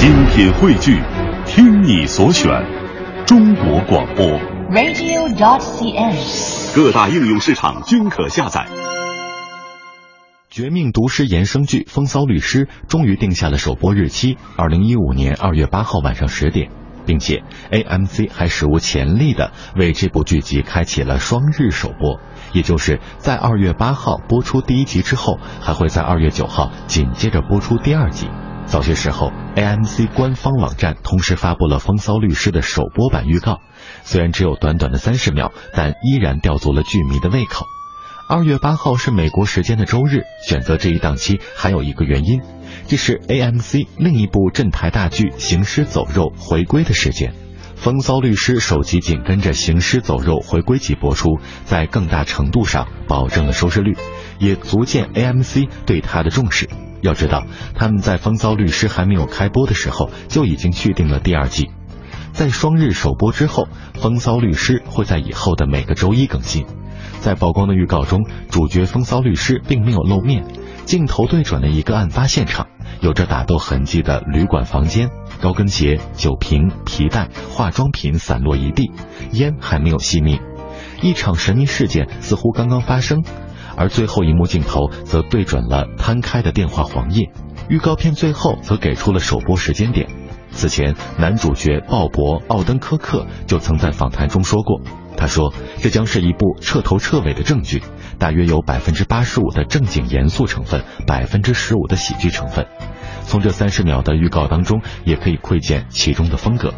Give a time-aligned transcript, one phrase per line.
[0.00, 0.98] 精品汇聚，
[1.44, 2.50] 听你所选，
[3.26, 4.24] 中国广播。
[4.70, 6.74] radio.dot.cn，。
[6.74, 8.66] 各大应用市场均可下载。
[10.48, 16.70] 《绝命毒师》衍生剧《风骚律师》终于定下了首播日期，二零一五年二月八号晚上十点，
[17.04, 22.18] 并且 AMC 还史无前例的为这部剧集开启了双日首播，
[22.54, 28.30] 也就是在二月八号播出第一集之后，还会在二月九号紧接着播出第二集。
[28.70, 33.58] 早些时候，AMC 官方网站同时发布了《风骚律师》的首播版预告，
[34.04, 37.66] 虽然只有短短的三十秒，但依然吊足了剧迷的胃口。
[38.28, 42.42] 二月八号是美国时间的周日，选择这一档期还有一个原因，
[42.86, 47.32] 这是 AMC 另一部镇台大剧《行尸走肉》回归的时间。
[47.74, 53.96] 《风骚律师》首集紧跟着《行尸走肉》回归集播出，在更大程度上保证了收视率，
[54.38, 56.70] 也足见 AMC 对它的重视。
[57.02, 61.70] 要知道，他们在《风骚律师》还没有开播的时候就已经续订了第二季。
[62.32, 63.64] 在双日首播之后，
[63.98, 66.66] 《风骚律师》会在以后的每个周一更新。
[67.20, 68.20] 在曝光的预告中，
[68.50, 70.44] 主角风骚律师并没有露面，
[70.86, 72.68] 镜头对准了一个案发现场，
[73.00, 75.10] 有着打斗痕迹的旅馆房间，
[75.42, 78.90] 高跟鞋、酒瓶、皮带、化妆品散落一地，
[79.32, 80.40] 烟还没有熄灭。
[81.02, 83.22] 一场神秘事件似乎刚刚发生，
[83.80, 87.32] 而最后一幕镜头则对准了摊开的电话黄页。
[87.70, 90.06] 预告片最后则给出了首播时间点。
[90.50, 94.82] 此前，男主角鲍勃·奥登科克就曾在访谈中说过。
[95.16, 97.82] 他说：“这将是一部彻头彻尾的证据，
[98.18, 102.66] 大约有百分之八十五的正经严肃成分，百分之十五的喜剧成分。
[103.22, 106.68] 从这三十秒的预告当中，也可以窥见其中的风格。《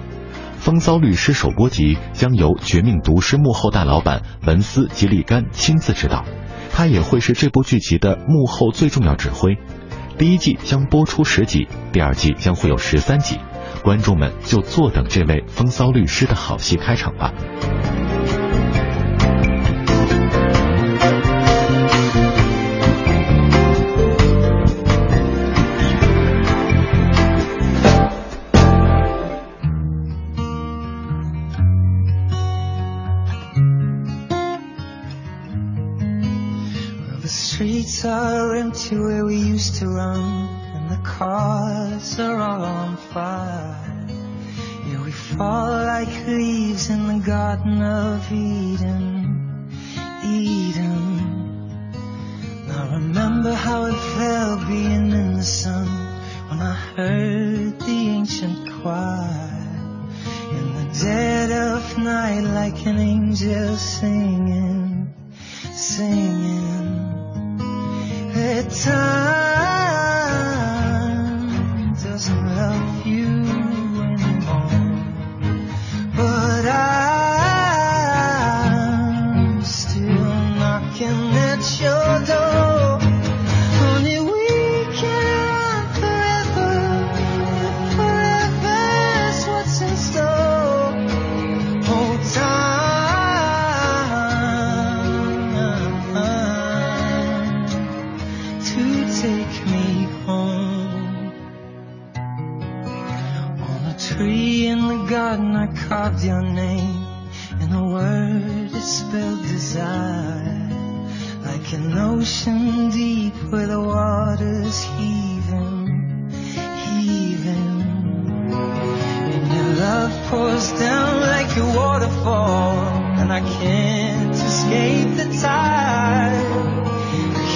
[0.59, 6.25] 风骚律师》首播集将由《绝命毒师》幕后大老板文斯·吉利甘亲自指导，
[6.73, 9.57] 他也会是这部剧集的幕后最重要指挥。
[10.19, 13.39] 第一季将播出十集，第二季将会有十三集，
[13.83, 17.33] 观众们就坐等这位风骚律师的好戏开场吧。”
[37.83, 44.07] Streets are empty where we used to run, and the cars are all on fire.
[44.87, 49.69] Yeah, we fall like leaves in the Garden of Eden,
[50.25, 51.71] Eden.
[52.69, 55.89] Now remember how it felt being in the sun
[56.49, 59.59] when I heard the ancient choir
[60.53, 65.13] in the dead of night like an angel singing,
[65.75, 66.62] singing.
[68.63, 69.42] That time
[104.23, 107.07] tree in the garden, I carved your name,
[107.61, 110.69] and a word that spelled desire.
[111.43, 116.31] Like an ocean deep where the water's heaving,
[116.85, 117.81] heaving.
[119.33, 122.79] And your love pours down like a waterfall,
[123.21, 126.47] and I can't escape the tide.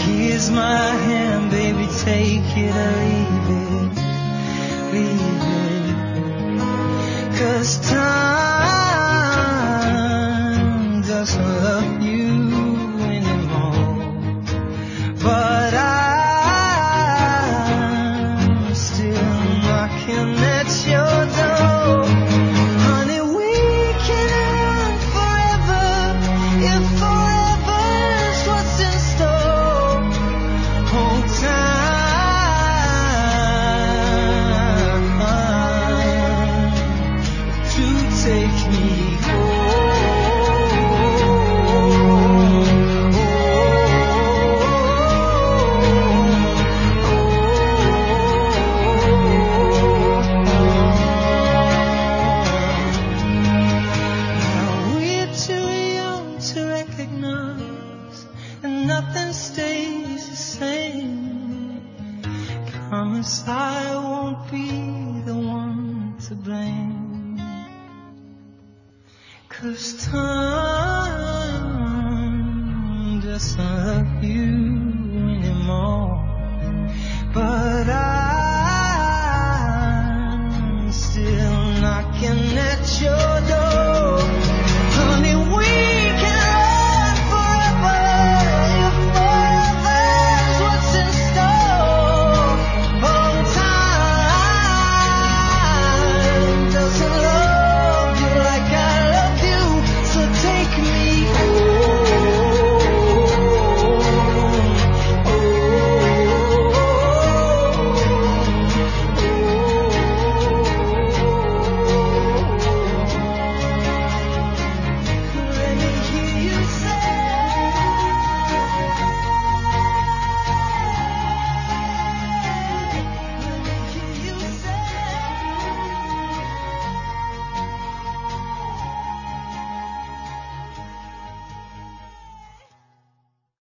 [0.05, 4.06] Here's my hand, baby, take it or leave it,
[7.57, 7.97] Cause time
[11.01, 12.53] doesn't love you
[13.01, 14.45] anymore.
[15.23, 16.35] But I'm
[18.75, 19.33] still
[19.65, 22.06] knocking at your door.
[66.29, 67.41] To blame.
[69.49, 70.56] Cause time